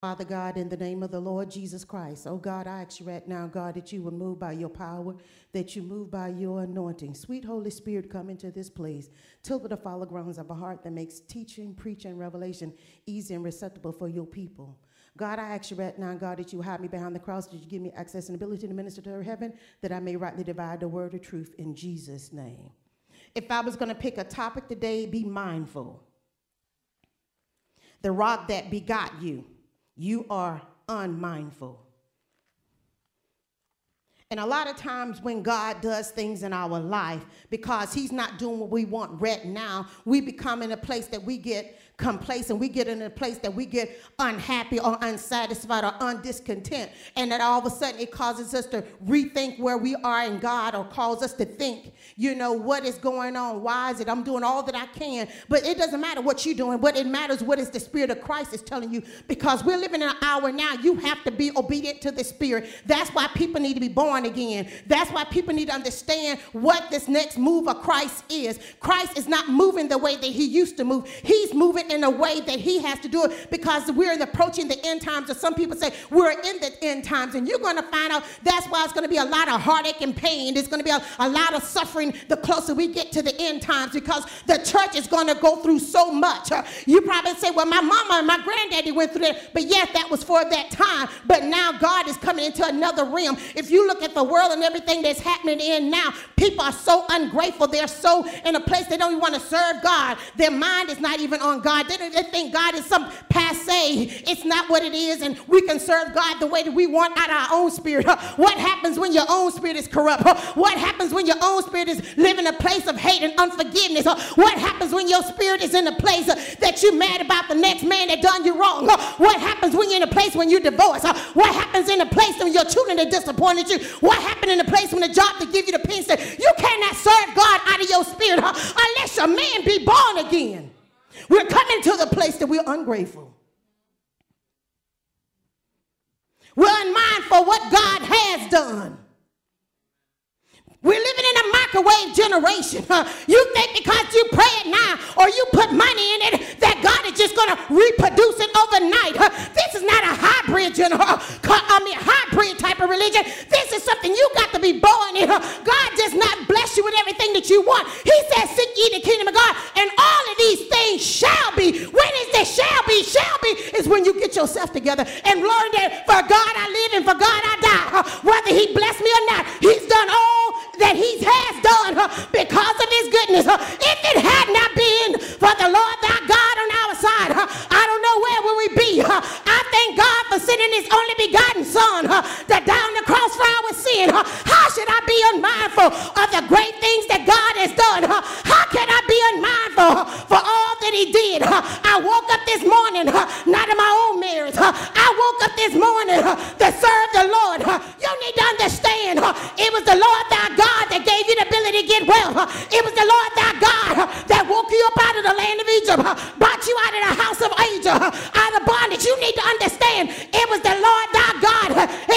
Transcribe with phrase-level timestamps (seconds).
[0.00, 3.06] Father God, in the name of the Lord Jesus Christ, oh God, I ask you
[3.06, 5.16] right now, God, that you would move by your power,
[5.52, 7.16] that you move by your anointing.
[7.16, 9.10] Sweet Holy Spirit, come into this place.
[9.42, 12.72] Till the follow grounds of a heart that makes teaching, preaching, revelation
[13.06, 14.78] easy and receptible for your people.
[15.16, 17.56] God, I ask you right now, God, that you hide me behind the cross, that
[17.56, 20.78] you give me access and ability to minister to heaven, that I may rightly divide
[20.78, 22.70] the word of truth in Jesus' name.
[23.34, 26.04] If I was going to pick a topic today, be mindful.
[28.02, 29.44] The rock that begot you
[29.98, 31.84] you are unmindful.
[34.30, 38.38] And a lot of times when God does things in our life, because He's not
[38.38, 42.60] doing what we want right now, we become in a place that we get complacent.
[42.60, 46.90] We get in a place that we get unhappy or unsatisfied or undiscontent.
[47.16, 50.38] And that all of a sudden it causes us to rethink where we are in
[50.38, 53.62] God or calls us to think, you know, what is going on?
[53.62, 54.08] Why is it?
[54.08, 55.28] I'm doing all that I can.
[55.48, 58.20] But it doesn't matter what you're doing, but it matters what is the Spirit of
[58.20, 60.74] Christ is telling you because we're living in an hour now.
[60.74, 62.70] You have to be obedient to the Spirit.
[62.86, 64.70] That's why people need to be born again.
[64.86, 68.60] That's why people need to understand what this next move of Christ is.
[68.78, 71.08] Christ is not moving the way that he used to move.
[71.08, 74.78] He's moving in a way that he has to do it because we're approaching the
[74.86, 75.30] end times.
[75.30, 78.24] Or some people say we're in the end times, and you're going to find out
[78.42, 80.54] that's why it's going to be a lot of heartache and pain.
[80.54, 83.34] There's going to be a, a lot of suffering the closer we get to the
[83.40, 86.52] end times because the church is going to go through so much.
[86.52, 89.90] Uh, you probably say, well, my mama and my granddaddy went through that, but yes,
[89.92, 91.08] that was for that time.
[91.26, 93.36] But now God is coming into another realm.
[93.54, 96.12] If you look at the world and everything that's happening in now,
[96.48, 97.66] people are so ungrateful.
[97.66, 100.18] They're so in a place they don't even want to serve God.
[100.36, 101.86] Their mind is not even on God.
[101.88, 104.22] They, think God is some passe.
[104.26, 107.18] It's not what it is, and we can serve God the way that we want
[107.18, 108.06] out of our own spirit.
[108.38, 110.24] What happens when your own spirit is corrupt?
[110.56, 114.06] What happens when your own spirit is living a place of hate and unforgiveness?
[114.36, 117.54] What happens when your spirit is in a place uh, that you're mad about the
[117.54, 118.86] next man that done you wrong?
[118.86, 121.04] What happens when you're in a place when you're divorced?
[121.34, 123.78] What happens in a place when your children that disappointed you?
[124.00, 126.08] What happened in a place when the job to give you the peace?
[126.38, 130.70] You cannot serve God out of your spirit unless your man be born again.
[131.28, 133.34] We're coming to the place that we're ungrateful.
[136.54, 138.98] We're unmindful what God has done.
[140.78, 142.86] We're living in a microwave generation.
[142.86, 143.02] Huh?
[143.26, 147.02] You think because you pray it now or you put money in it that God
[147.10, 149.18] is just going to reproduce it overnight.
[149.18, 149.26] Huh?
[149.58, 153.26] This is not a hybrid, gener- I mean, hybrid type of religion.
[153.50, 155.26] This is something you got to be born in.
[155.26, 155.42] Huh?
[155.66, 157.90] God does not bless you with everything that you want.
[158.06, 161.90] He says, "Seek ye the kingdom of God, and all of these things shall be."
[161.90, 163.02] When is the shall be?
[163.02, 166.92] Shall be is when you get yourself together and learn that for God I live
[167.02, 167.88] and for God I die.
[168.22, 170.38] Whether He bless me or not, He's done all
[170.78, 171.94] that he has done
[172.32, 173.46] because of his goodness.
[173.46, 178.02] If it had not been for the Lord thy God on our side, I don't
[178.02, 178.92] know where would we be.
[179.02, 182.56] I thank God for sending his only begotten son to
[182.88, 184.08] on the cross for our sin.
[184.10, 188.08] How should I be unmindful of the great things that God has done?
[188.08, 191.44] How can I be unmindful for all that he did?
[191.44, 194.56] I woke up this morning, not in my own merits.
[194.60, 197.60] I woke up this morning to serve the Lord.
[198.00, 199.20] You need to understand
[199.58, 200.24] it was the Lord
[201.98, 202.30] get well.
[202.70, 203.94] It was the Lord thy God
[204.28, 206.02] that woke you up out of the land of Egypt,
[206.38, 207.98] brought you out of the house of Egypt,
[208.36, 209.04] out of bondage.
[209.04, 211.68] You need to understand it was the Lord thy God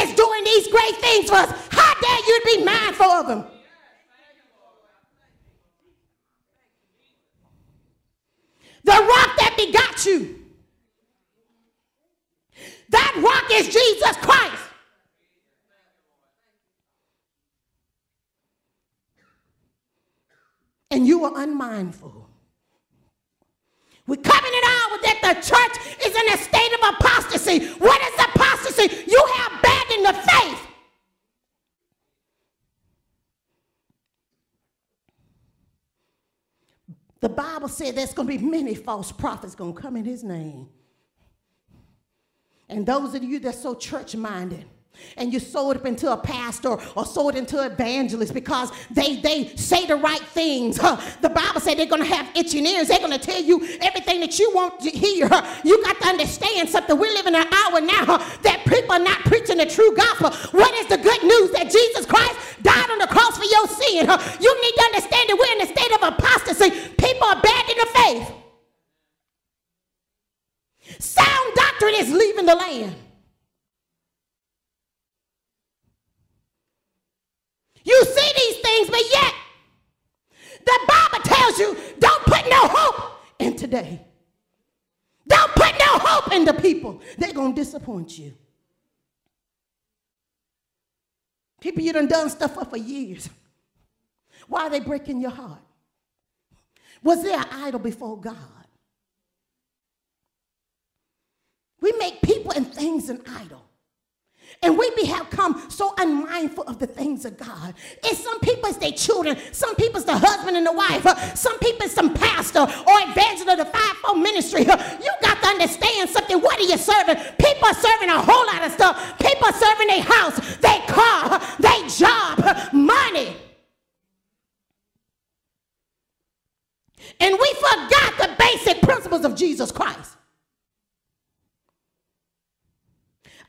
[0.01, 1.49] is doing these great things for us.
[1.71, 3.45] How dare you be mindful of them?
[8.83, 10.37] The rock that begot you.
[12.89, 14.70] That rock is Jesus Christ.
[20.91, 22.27] And you are unmindful.
[24.07, 27.67] We're coming it out with that the church is in a state of apostasy.
[27.79, 29.09] What is apostasy?
[29.09, 30.67] You have abandoned the faith.
[37.21, 40.23] The Bible said there's going to be many false prophets going to come in his
[40.23, 40.67] name.
[42.67, 44.65] And those of you that's so church minded,
[45.17, 49.17] and you sow it up into a pastor or sow it into evangelist because they
[49.17, 50.77] they say the right things.
[50.77, 50.97] Huh?
[51.21, 52.87] The Bible said they're going to have itching ears.
[52.87, 55.29] They're going to tell you everything that you want to hear.
[55.63, 56.97] You got to understand something.
[56.97, 60.31] We're living in an hour now that people are not preaching the true gospel.
[60.57, 61.51] What is the good news?
[61.51, 64.07] That Jesus Christ died on the cross for your sin.
[64.39, 66.69] You need to understand that we're in a state of apostasy.
[66.97, 68.31] People abandon the faith.
[70.99, 72.95] Sound doctrine is leaving the land.
[77.83, 79.33] You see these things, but yet
[80.65, 84.01] the Bible tells you don't put no hope in today.
[85.27, 88.33] Don't put no hope in the people, they're going to disappoint you.
[91.61, 93.29] People you done done stuff for for years.
[94.47, 95.61] Why are they breaking your heart?
[97.03, 98.35] Was there an idol before God?
[101.79, 103.63] We make people and things an idol.
[104.63, 107.73] And we have come so unmindful of the things of God.
[108.07, 111.01] And some people it's their children, some people it's the husband and the wife,
[111.35, 114.61] some people it's some pastor or evangelist of the fivefold ministry.
[114.61, 116.39] You got to understand something.
[116.39, 117.15] What are you serving?
[117.39, 119.17] People are serving a whole lot of stuff.
[119.17, 123.35] People are serving their house, their car, their job, money.
[127.19, 130.17] And we forgot the basic principles of Jesus Christ.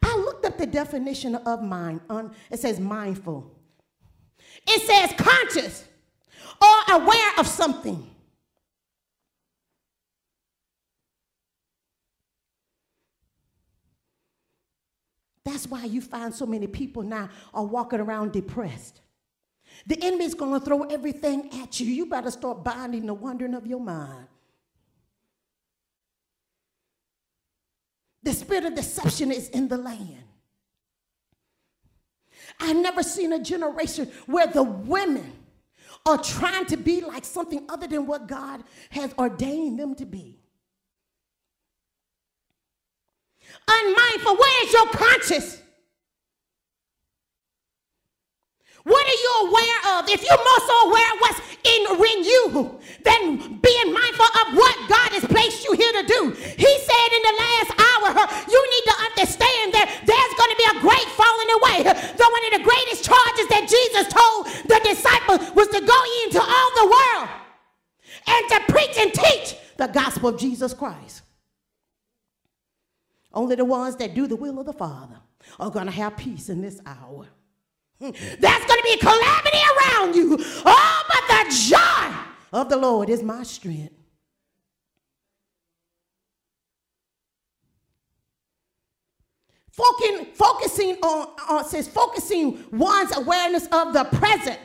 [0.02, 2.00] I looked up the definition of mind.
[2.50, 3.50] it says mindful.
[4.66, 5.84] It says conscious
[6.60, 8.08] or aware of something.
[15.44, 19.00] That's why you find so many people now are walking around depressed.
[19.86, 21.86] The enemy's going to throw everything at you.
[21.86, 24.26] You better start binding the wandering of your mind.
[28.22, 30.24] The spirit of deception is in the land.
[32.60, 35.32] I've never seen a generation where the women
[36.06, 40.38] are trying to be like something other than what God has ordained them to be.
[43.68, 45.62] Unmindful, where is your conscience?
[48.84, 50.08] What are you aware of?
[50.08, 51.82] If you're more so aware of what's in,
[52.22, 56.30] you than being mindful of what God has placed you here to do.
[56.30, 57.72] He said in the last
[58.06, 61.78] hour, you need to understand that there's going to be a great falling away.
[61.86, 66.40] The one of the greatest charges that Jesus told the disciples was to go into
[66.40, 67.28] all the world
[68.26, 71.22] and to preach and teach the gospel of Jesus Christ.
[73.32, 75.16] Only the ones that do the will of the Father
[75.58, 77.26] are going to have peace in this hour.
[78.00, 78.10] Hmm.
[78.10, 80.36] There's going to be calamity around you.
[80.64, 82.16] Oh, but the joy
[82.52, 83.94] of the Lord is my strength.
[89.72, 94.58] Focusing, focusing on, on says focusing one's awareness of the present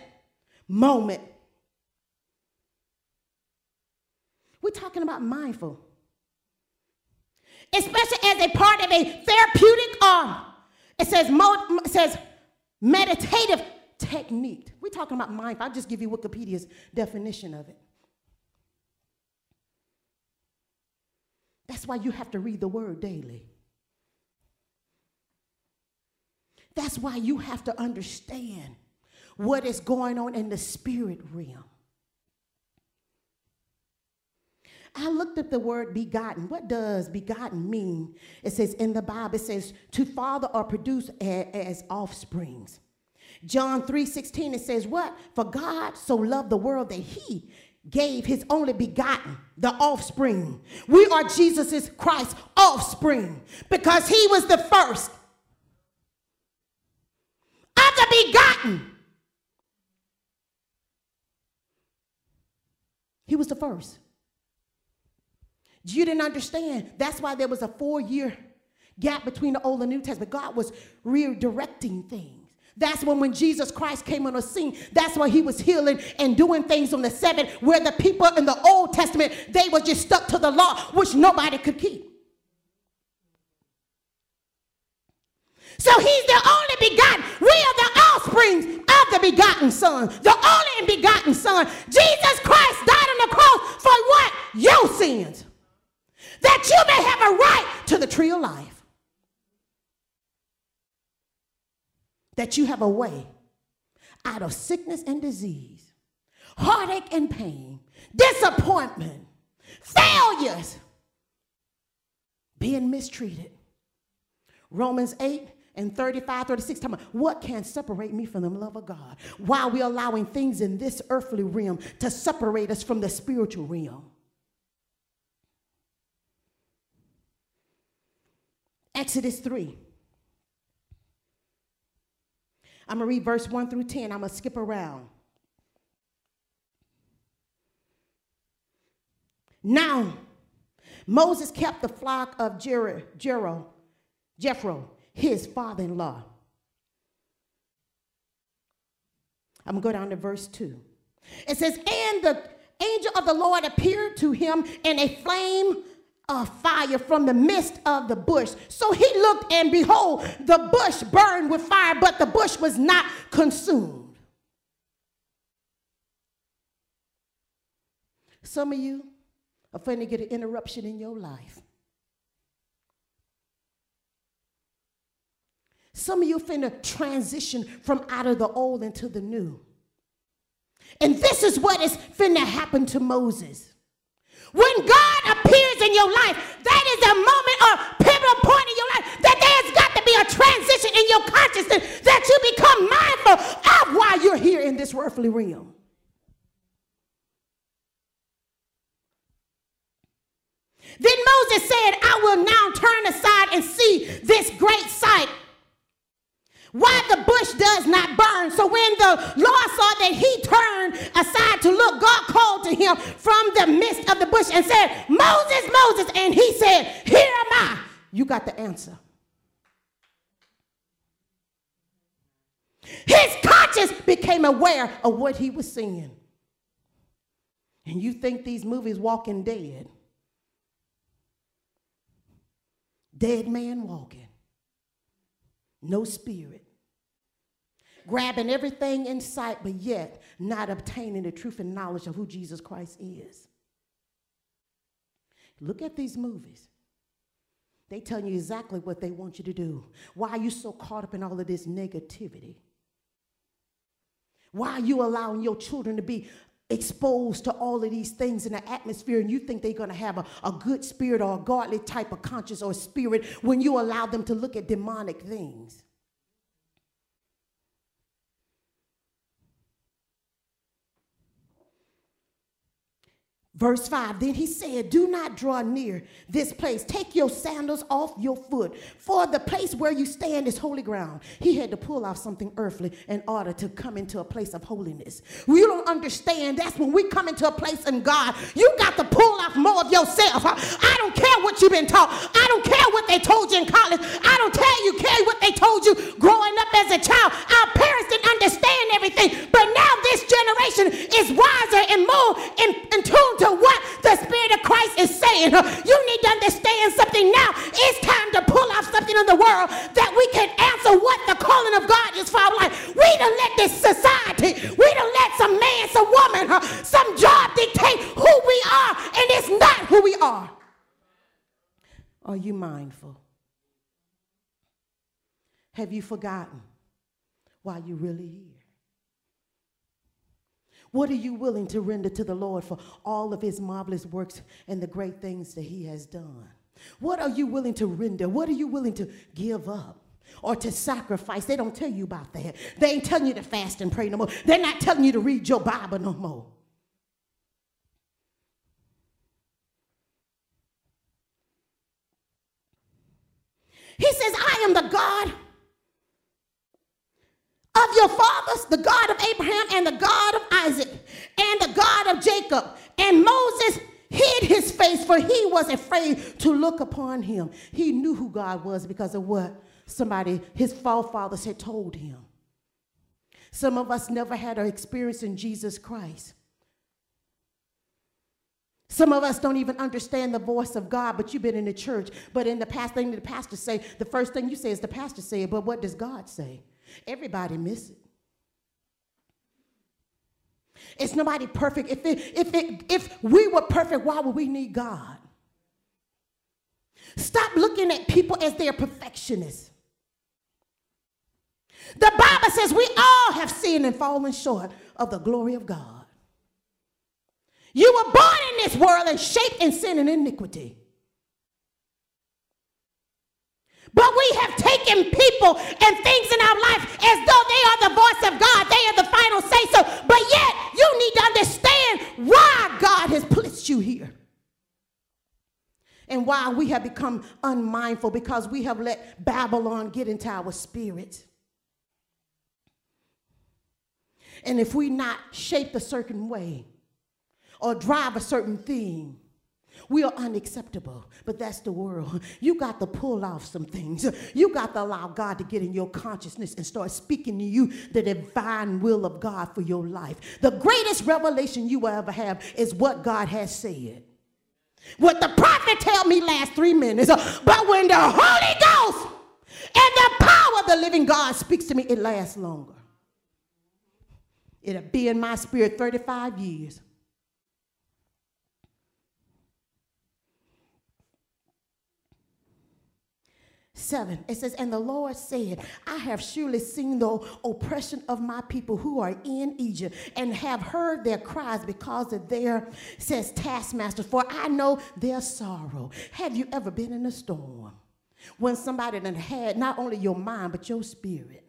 [0.67, 1.21] moment.
[4.61, 5.79] We're talking about mindful,
[7.73, 10.41] especially as a part of a therapeutic arm.
[10.99, 12.17] It says, it says
[12.81, 13.63] meditative
[13.97, 14.71] technique.
[14.81, 15.67] We're talking about mindful.
[15.67, 17.77] I'll just give you Wikipedia's definition of it.
[21.69, 23.45] That's why you have to read the word daily.
[26.77, 28.75] That's why you have to understand
[29.35, 31.63] what is going on in the spirit realm.
[34.95, 36.49] I looked at the word begotten.
[36.49, 38.13] What does begotten mean?
[38.43, 42.79] It says in the Bible, it says to father or produce as offsprings.
[43.43, 45.17] John 3 16, it says, What?
[45.33, 47.49] For God so loved the world that he
[47.89, 50.61] gave his only begotten, the offspring.
[50.87, 55.09] We are Jesus' Christ's offspring because he was the first
[58.09, 58.91] begotten.
[63.25, 63.99] He was the first.
[65.83, 66.91] You didn't understand.
[66.97, 68.35] That's why there was a four year
[68.99, 70.31] gap between the Old and New Testament.
[70.31, 70.71] God was
[71.05, 72.47] redirecting things.
[72.75, 76.37] That's when when Jesus Christ came on the scene, that's why he was healing and
[76.37, 80.01] doing things on the Sabbath where the people in the Old Testament, they were just
[80.01, 82.05] stuck to the law, which nobody could keep.
[85.79, 87.23] So he's the only begotten.
[87.41, 87.96] We are the
[88.37, 91.67] offsprings of the begotten Son, the only begotten Son.
[91.89, 94.33] Jesus Christ died on the cross for what?
[94.55, 95.45] Your sins
[96.41, 98.85] that you may have a right to the tree of life.
[102.35, 103.25] That you have a way
[104.23, 105.93] out of sickness and disease,
[106.57, 107.79] heartache and pain,
[108.15, 109.25] disappointment,
[109.81, 110.77] failures,
[112.59, 113.51] being mistreated.
[114.69, 119.15] Romans 8 and 35, 36, talking what can separate me from the love of God?
[119.37, 123.65] Why are we're allowing things in this earthly realm to separate us from the spiritual
[123.65, 124.05] realm.
[128.93, 129.77] Exodus 3.
[132.89, 134.11] I'm going to read verse 1 through 10.
[134.11, 135.07] I'm going to skip around.
[139.61, 140.13] Now,
[141.05, 143.65] Moses kept the flock of Jero, Jero,
[144.39, 146.23] Jethro, his father in law.
[149.65, 150.79] I'm going to go down to verse 2.
[151.47, 152.41] It says, And the
[152.81, 155.77] angel of the Lord appeared to him in a flame
[156.29, 158.51] of fire from the midst of the bush.
[158.67, 163.05] So he looked, and behold, the bush burned with fire, but the bush was not
[163.31, 164.15] consumed.
[168.43, 169.03] Some of you
[169.73, 171.61] are to get an interruption in your life.
[175.97, 179.59] Some of you finna transition from out of the old into the new.
[181.01, 183.73] And this is what is finna happen to Moses.
[184.53, 188.89] When God appears in your life, that is a moment or pivotal point in your
[188.93, 193.33] life that there's got to be a transition in your consciousness that you become mindful
[193.33, 195.73] of why you're here in this earthly realm.
[200.99, 205.27] Then Moses said, I will now turn aside and see this great sight
[206.71, 208.51] why the bush does not burn.
[208.51, 212.95] So when the Lord saw that he turned aside to look, God called to him
[212.95, 216.11] from the midst of the bush and said, Moses, Moses.
[216.15, 217.79] And he said, Here am I.
[218.11, 218.97] You got the answer.
[223.05, 226.11] His conscience became aware of what he was seeing.
[227.85, 229.87] And you think these movies walking dead.
[233.17, 234.26] Dead man walking
[235.89, 236.63] no spirit.
[238.07, 242.61] Grabbing everything in sight, but yet not obtaining the truth and knowledge of who Jesus
[242.61, 243.47] Christ is.
[245.59, 246.69] Look at these movies.
[247.89, 249.85] They tell you exactly what they want you to do.
[250.13, 252.55] Why are you so caught up in all of this negativity?
[254.51, 256.29] Why are you allowing your children to be
[256.69, 259.95] exposed to all of these things in the atmosphere and you think they're going to
[259.95, 263.79] have a, a good spirit or a godly type of conscience or spirit when you
[263.79, 265.83] allow them to look at demonic things.
[273.57, 276.83] Verse 5 Then he said, Do not draw near this place.
[276.83, 281.21] Take your sandals off your foot, for the place where you stand is holy ground.
[281.39, 284.63] He had to pull off something earthly in order to come into a place of
[284.63, 285.23] holiness.
[285.47, 286.57] You don't understand.
[286.57, 288.35] That's when we come into a place in God.
[288.55, 290.43] You got to pull off more of yourself.
[290.45, 292.09] I don't care what you've been taught.
[292.11, 294.01] I don't care what they told you in college.
[294.01, 297.33] I don't tell you care what they told you growing up as a child.
[297.33, 303.01] Our parents didn't understand everything, but now this generation is wiser and more in, in
[303.01, 305.51] tune to to what the Spirit of Christ is saying.
[305.51, 307.49] You need to understand something now.
[307.55, 311.35] It's time to pull off something in the world that we can answer what the
[311.39, 312.87] calling of God is for our life.
[312.91, 317.99] We don't let this society, we don't let some man, some woman, some job dictate
[318.15, 320.49] who we are, and it's not who we are.
[322.25, 323.19] Are you mindful?
[325.73, 326.61] Have you forgotten
[327.61, 328.66] why you're really here?
[330.91, 334.41] What are you willing to render to the Lord for all of his marvelous works
[334.67, 336.47] and the great things that he has done?
[336.99, 338.29] What are you willing to render?
[338.29, 340.03] What are you willing to give up?
[340.41, 341.45] Or to sacrifice.
[341.45, 342.55] They don't tell you about that.
[342.77, 344.27] They ain't telling you to fast and pray no more.
[344.45, 346.45] They're not telling you to read your Bible no more.
[353.97, 355.33] He says, I am the God
[357.87, 360.89] of your fathers, the God of Abraham and the God of Isaac
[361.39, 362.77] and the God of Jacob.
[362.97, 363.79] And Moses
[364.09, 367.51] hid his face, for he was afraid to look upon him.
[367.71, 369.53] He knew who God was because of what
[369.85, 372.17] somebody, his forefathers, had told him.
[373.51, 376.33] Some of us never had an experience in Jesus Christ.
[378.89, 381.73] Some of us don't even understand the voice of God, but you've been in the
[381.73, 382.09] church.
[382.33, 384.87] But in the past thing the pastor say, the first thing you say is the
[384.87, 386.61] pastor say it, but what does God say?
[387.05, 387.97] Everybody miss it.
[390.99, 391.89] It's nobody perfect.
[391.89, 395.17] If, it, if, it, if we were perfect, why would we need God?
[397.15, 399.71] Stop looking at people as their perfectionists.
[401.95, 406.05] The Bible says we all have sinned and fallen short of the glory of God.
[407.73, 410.77] You were born in this world and shaped in sin and iniquity.
[413.93, 417.95] But we have taken people and things in our life as though they are the
[417.95, 418.67] voice of God.
[418.69, 419.83] They are the final say so.
[420.07, 424.13] But yet, you need to understand why God has placed you here.
[426.09, 431.25] And why we have become unmindful because we have let Babylon get into our spirit.
[434.43, 436.65] And if we not shape a certain way
[437.59, 439.17] or drive a certain thing,
[439.89, 442.21] we are unacceptable, but that's the world.
[442.39, 444.05] You got to pull off some things.
[444.33, 447.71] You got to allow God to get in your consciousness and start speaking to you
[447.91, 450.39] the divine will of God for your life.
[450.41, 454.03] The greatest revelation you will ever have is what God has said.
[454.97, 457.09] What the prophet tell me lasts three minutes,
[457.43, 459.07] but when the Holy Ghost
[459.63, 462.73] and the power of the living God speaks to me, it lasts longer.
[464.61, 466.81] It'll be in my spirit 35 years.
[473.77, 478.41] Seven, it says, And the Lord said, I have surely seen the oppression of my
[478.41, 482.67] people who are in Egypt, and have heard their cries because of their,
[482.97, 485.91] says taskmasters, for I know their sorrow.
[486.13, 487.73] Have you ever been in a storm
[488.39, 491.46] when somebody done had not only your mind, but your spirit?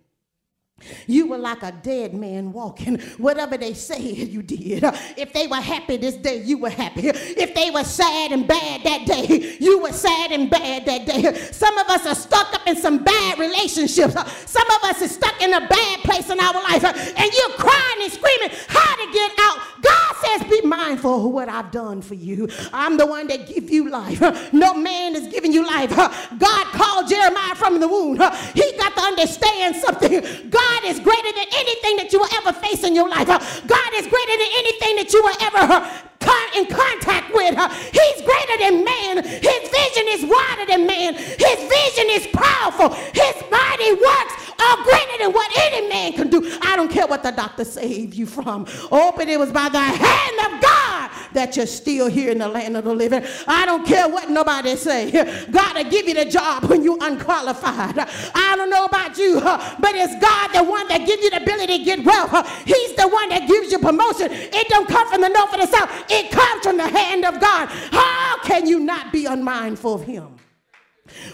[1.07, 2.99] You were like a dead man walking.
[3.19, 4.85] Whatever they said, you did.
[5.17, 7.09] If they were happy this day, you were happy.
[7.09, 11.35] If they were sad and bad that day, you were sad and bad that day.
[11.53, 14.15] Some of us are stuck up in some bad relationships.
[14.47, 16.85] Some of us are stuck in a bad place in our life.
[16.85, 19.59] And you're crying and screaming how to get out.
[19.83, 22.49] God says, Be mindful of what I've done for you.
[22.73, 24.23] I'm the one that give you life.
[24.53, 25.91] No man is giving you life.
[26.39, 28.17] God called Jeremiah from the womb.
[28.55, 30.21] He got to understand something.
[30.51, 33.27] God is greater than anything that you will ever face in your life.
[33.27, 36.08] God is greater than anything that you will ever
[36.39, 37.55] come in contact with.
[37.93, 39.25] He's greater than man.
[39.25, 41.15] His vision is wider than man.
[41.15, 42.91] His vision is powerful.
[42.91, 46.59] His mighty works are greater than what any man can do.
[46.63, 48.67] I don't care what the doctor saved you from.
[48.91, 52.49] Oh, but it was by the hand of God that you're still here in the
[52.49, 53.23] land of the living.
[53.47, 55.11] I don't care what nobody say.
[55.51, 57.99] God will give you the job when you're unqualified.
[57.99, 61.79] I don't know about you, but it's God the one that gives you the ability
[61.79, 62.33] to get wealth.
[62.65, 64.29] He's the one that gives you promotion.
[64.31, 65.91] It don't come from the north or the south.
[66.11, 67.69] It comes from the hand of God.
[67.69, 70.37] How can you not be unmindful of him?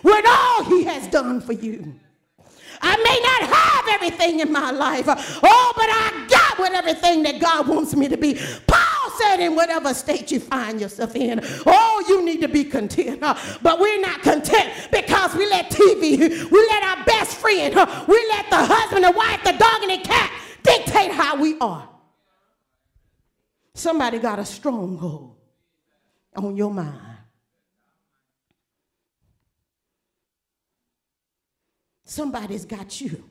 [0.02, 1.94] With all he has done for you.
[2.80, 5.04] I may not have everything in my life.
[5.08, 8.38] Oh, but I got with everything that God wants me to be.
[8.66, 13.20] Paul said, in whatever state you find yourself in, oh, you need to be content.
[13.20, 17.74] But we're not content because we let TV, we let our best friend,
[18.06, 20.30] we let the husband, the wife, the dog, and the cat
[20.62, 21.88] dictate how we are.
[23.74, 25.36] Somebody got a stronghold
[26.36, 27.18] on your mind.
[32.04, 33.24] Somebody's got you.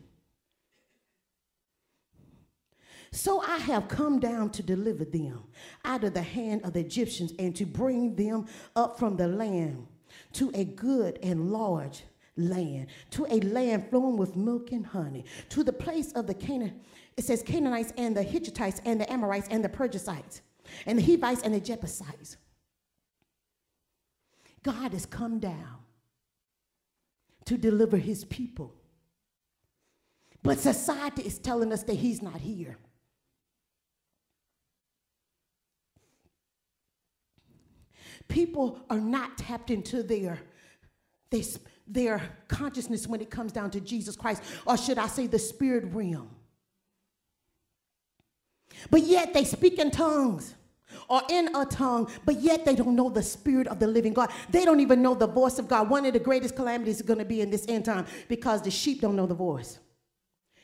[3.12, 5.44] So I have come down to deliver them
[5.86, 9.88] out of the hand of the Egyptians and to bring them up from the land
[10.34, 12.04] to a good and large
[12.36, 16.82] land, to a land flowing with milk and honey, to the place of the Canaan.
[17.18, 20.42] It says Canaanites and the Hittites and the Amorites and the Perizzites
[20.86, 22.38] and the Hivites and the Jebusites.
[24.64, 25.80] God has come down
[27.46, 28.74] to deliver his people.
[30.42, 32.78] But society is telling us that he's not here.
[38.28, 40.40] People are not tapped into their,
[41.30, 41.42] their,
[41.88, 45.86] their consciousness when it comes down to Jesus Christ, or should I say the spirit
[45.94, 46.30] realm.
[48.90, 50.56] But yet they speak in tongues
[51.10, 54.32] or in a tongue, but yet they don't know the spirit of the living God.
[54.50, 55.90] They don't even know the voice of God.
[55.90, 58.72] One of the greatest calamities is going to be in this end time because the
[58.72, 59.80] sheep don't know the voice.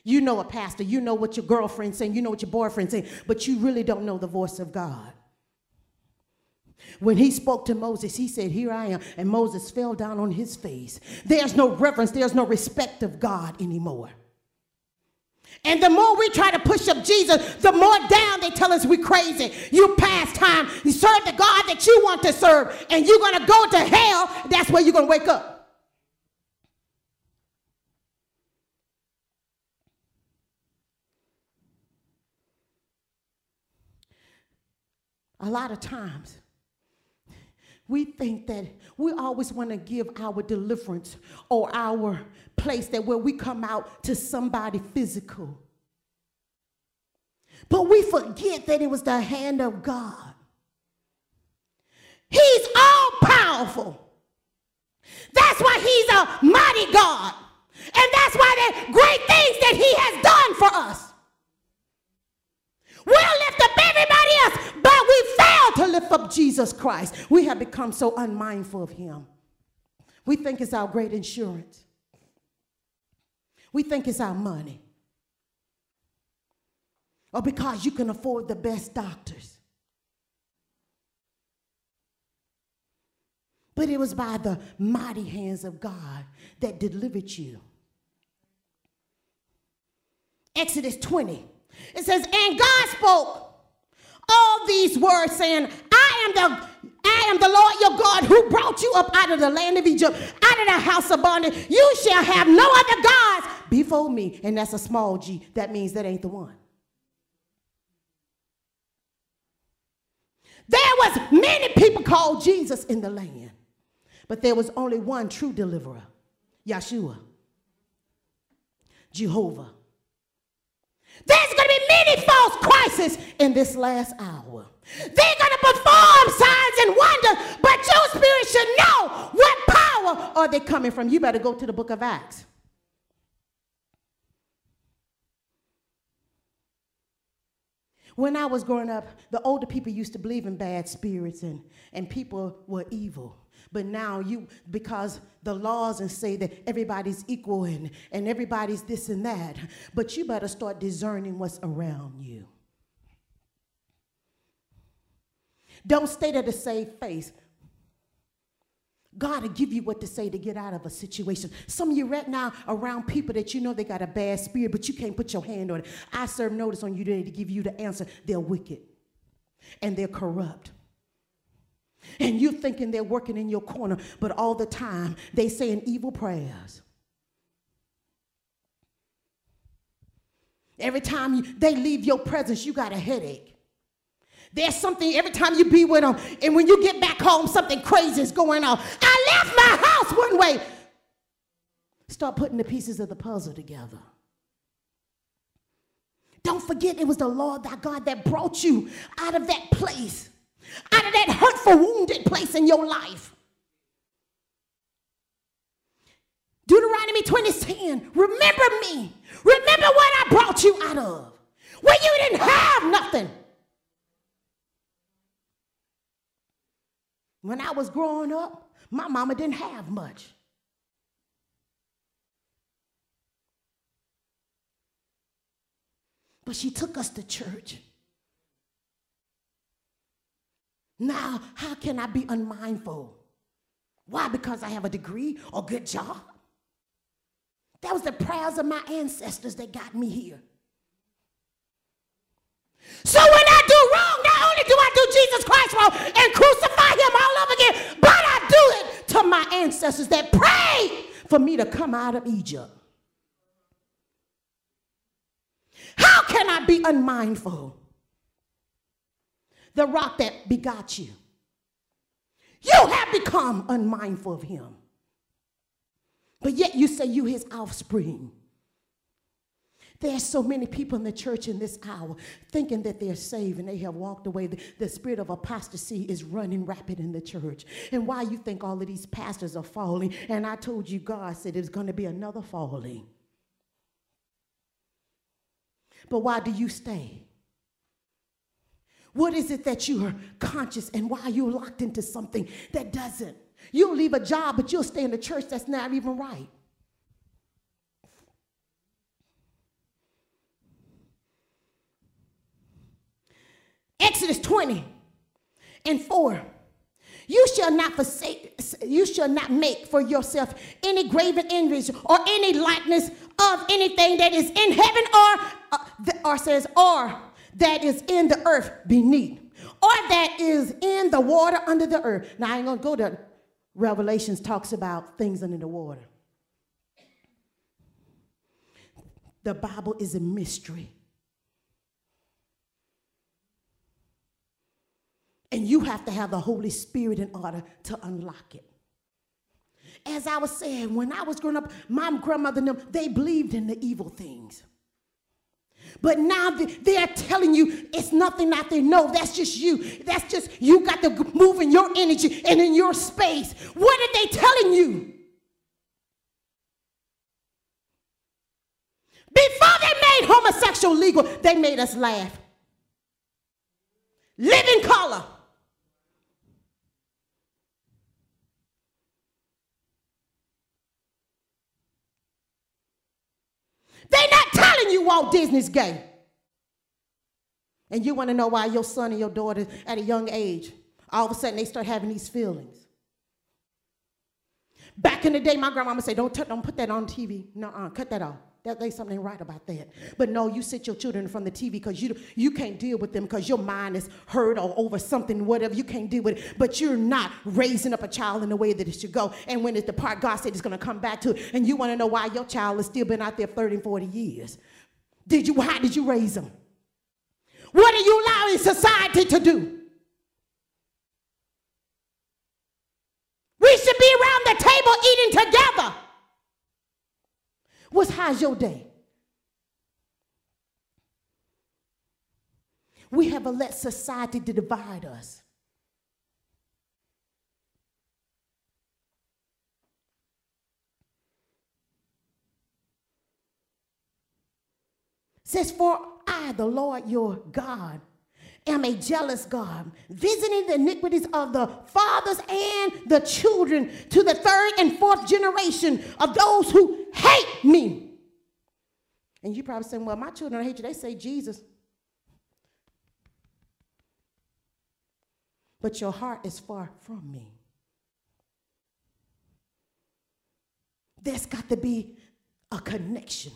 [0.04, 2.92] You know a pastor, you know what your girlfriend's saying, you know what your boyfriend's
[2.92, 5.14] saying, but you really don't know the voice of God.
[7.00, 9.02] When he spoke to Moses, he said, Here I am.
[9.18, 11.00] And Moses fell down on his face.
[11.26, 14.10] There's no reverence, there's no respect of God anymore.
[15.66, 18.86] And the more we try to push up Jesus, the more down they tell us
[18.86, 19.54] we're crazy.
[19.72, 20.70] You pass time.
[20.84, 23.80] You serve the God that you want to serve, and you're going to go to
[23.80, 24.30] hell.
[24.50, 25.60] That's where you're going to wake up.
[35.42, 36.38] A lot of times,
[37.90, 41.18] we think that we always want to give our deliverance
[41.50, 42.22] or our
[42.56, 45.60] place that where we come out to somebody physical.
[47.68, 50.36] But we forget that it was the hand of God.
[52.30, 54.00] He's all powerful.
[55.34, 57.34] That's why he's a mighty God.
[57.86, 61.12] And that's why the great things that he has done for us.
[63.04, 65.24] We'll lift up everybody else, but we
[65.76, 67.16] to lift up Jesus Christ.
[67.30, 69.28] We have become so unmindful of him.
[70.26, 71.84] We think it's our great insurance.
[73.72, 74.82] We think it's our money.
[77.32, 79.58] Or because you can afford the best doctors.
[83.76, 86.26] But it was by the mighty hands of God
[86.60, 87.62] that delivered you.
[90.56, 91.46] Exodus 20.
[91.96, 93.49] It says, And God spoke
[94.30, 96.70] all these words saying, I am the
[97.06, 99.86] I am the Lord your God who brought you up out of the land of
[99.86, 101.54] Egypt, out of the house of bondage.
[101.70, 104.40] You shall have no other gods before me.
[104.44, 105.46] And that's a small g.
[105.54, 106.56] That means that ain't the one.
[110.68, 113.52] There was many people called Jesus in the land,
[114.28, 116.04] but there was only one true deliverer,
[116.68, 117.18] Yeshua,
[119.12, 119.72] Jehovah.
[121.26, 124.66] There's going to be many false Christs in this last hour.
[124.98, 130.48] They're going to perform signs and wonders, but your spirit should know what power are
[130.48, 131.10] they coming from.
[131.10, 132.46] You better go to the book of Acts.
[138.20, 141.64] When I was growing up, the older people used to believe in bad spirits and,
[141.94, 143.38] and people were evil.
[143.72, 149.08] But now you, because the laws and say that everybody's equal and, and everybody's this
[149.08, 149.56] and that,
[149.94, 152.46] but you better start discerning what's around you.
[155.88, 157.32] Don't stay there to save face.
[159.20, 161.52] God will give you what to say to get out of a situation.
[161.68, 164.72] Some of you right now around people that you know they got a bad spirit,
[164.72, 165.86] but you can't put your hand on it.
[166.14, 168.08] I serve notice on you today to give you the answer.
[168.26, 168.80] They're wicked
[169.82, 170.72] and they're corrupt.
[172.20, 176.12] And you're thinking they're working in your corner, but all the time they saying evil
[176.12, 176.82] prayers.
[180.80, 183.54] Every time you, they leave your presence, you got a headache.
[184.52, 187.82] There's something every time you be with them, and when you get back home, something
[187.82, 188.80] crazy is going on.
[189.02, 190.60] I left my house one way.
[192.08, 194.00] Start putting the pieces of the puzzle together.
[196.44, 200.30] Don't forget it was the Lord thy God that brought you out of that place,
[200.92, 203.36] out of that hurtful, wounded place in your life.
[206.66, 208.12] Deuteronomy 20 10.
[208.14, 209.14] Remember me.
[209.44, 211.34] Remember what I brought you out of.
[211.82, 213.30] When you didn't have nothing.
[217.42, 220.28] When I was growing up, my mama didn't have much.
[226.46, 227.78] But she took us to church.
[230.98, 233.16] Now, how can I be unmindful?
[234.06, 234.28] Why?
[234.28, 236.18] Because I have a degree or good job?
[237.82, 240.42] That was the prayers of my ancestors that got me here.
[243.06, 243.49] So when
[245.20, 249.46] Jesus Christ wrong and crucify him all over again, but I do it to my
[249.54, 252.72] ancestors that prayed for me to come out of Egypt.
[255.98, 257.76] How can I be unmindful?
[259.76, 261.10] The rock that begot you.
[262.62, 264.76] You have become unmindful of him.
[266.42, 268.32] But yet you say you his offspring.
[270.02, 272.16] There's so many people in the church in this hour
[272.52, 274.48] thinking that they're saved and they have walked away.
[274.48, 277.66] The, the, spirit of apostasy is running rapid in the church.
[277.92, 280.14] And why you think all of these pastors are falling?
[280.30, 283.08] And I told you, God said it's going to be another falling.
[286.08, 287.24] But why do you stay?
[289.12, 293.36] What is it that you are conscious and why you're locked into something that doesn't?
[293.74, 296.48] You'll leave a job, but you'll stay in the church that's not even right.
[304.00, 304.84] Exodus 20
[305.86, 306.42] and 4.
[307.28, 312.54] You shall not forsake, you shall not make for yourself any graven image or any
[312.54, 315.86] likeness of anything that is in heaven or, uh,
[316.26, 317.22] or says, or
[317.56, 319.40] that is in the earth beneath,
[319.82, 322.34] or that is in the water under the earth.
[322.40, 323.18] Now I ain't gonna go to
[323.76, 326.02] Revelations talks about things under the water.
[329.44, 330.92] The Bible is a mystery.
[335.52, 338.64] And you have to have the Holy Spirit in order to unlock it.
[340.06, 343.54] As I was saying, when I was growing up, my grandmother and them, they believed
[343.54, 344.64] in the evil things.
[346.02, 348.82] But now they're telling you it's nothing out there.
[348.82, 349.78] No, that's just you.
[350.04, 353.54] That's just you got to move in your energy and in your space.
[353.74, 355.14] What are they telling you?
[359.34, 362.38] Before they made homosexual legal, they made us laugh.
[364.38, 365.24] Living color.
[374.10, 376.04] They're not telling you Walt Disney's gay.
[377.90, 380.72] And you want to know why your son and your daughter at a young age,
[381.10, 382.76] all of a sudden they start having these feelings.
[384.96, 387.48] Back in the day, my grandmama said, don't, don't put that on TV.
[387.56, 388.36] No, cut that off.
[388.64, 389.88] That there's something right about that.
[390.18, 393.14] But no, you sit your children of the TV because you you can't deal with
[393.14, 395.74] them because your mind is hurt or over something, whatever.
[395.74, 396.56] You can't deal with it.
[396.58, 399.32] But you're not raising up a child in the way that it should go.
[399.48, 401.66] And when it's the part God said it's going to come back to it, and
[401.66, 404.06] you want to know why your child has still been out there 30 and 40
[404.08, 404.58] years.
[405.30, 405.62] Did you?
[405.62, 406.52] How did you raise them?
[407.72, 409.80] What are you allowing society to do?
[413.60, 415.94] We should be around the table eating together.
[417.92, 418.88] What's how's your day?
[423.12, 425.44] We have let society to divide us.
[435.50, 438.02] Says, For I, the Lord your God,
[438.68, 444.36] am a jealous God, visiting the iniquities of the fathers and the children to the
[444.36, 448.12] third and fourth generation of those who hate me.
[449.42, 450.84] And you probably saying, Well, my children hate you.
[450.84, 451.62] They say Jesus.
[455.82, 457.54] But your heart is far from me.
[461.24, 462.18] There's got to be
[462.72, 463.54] a connection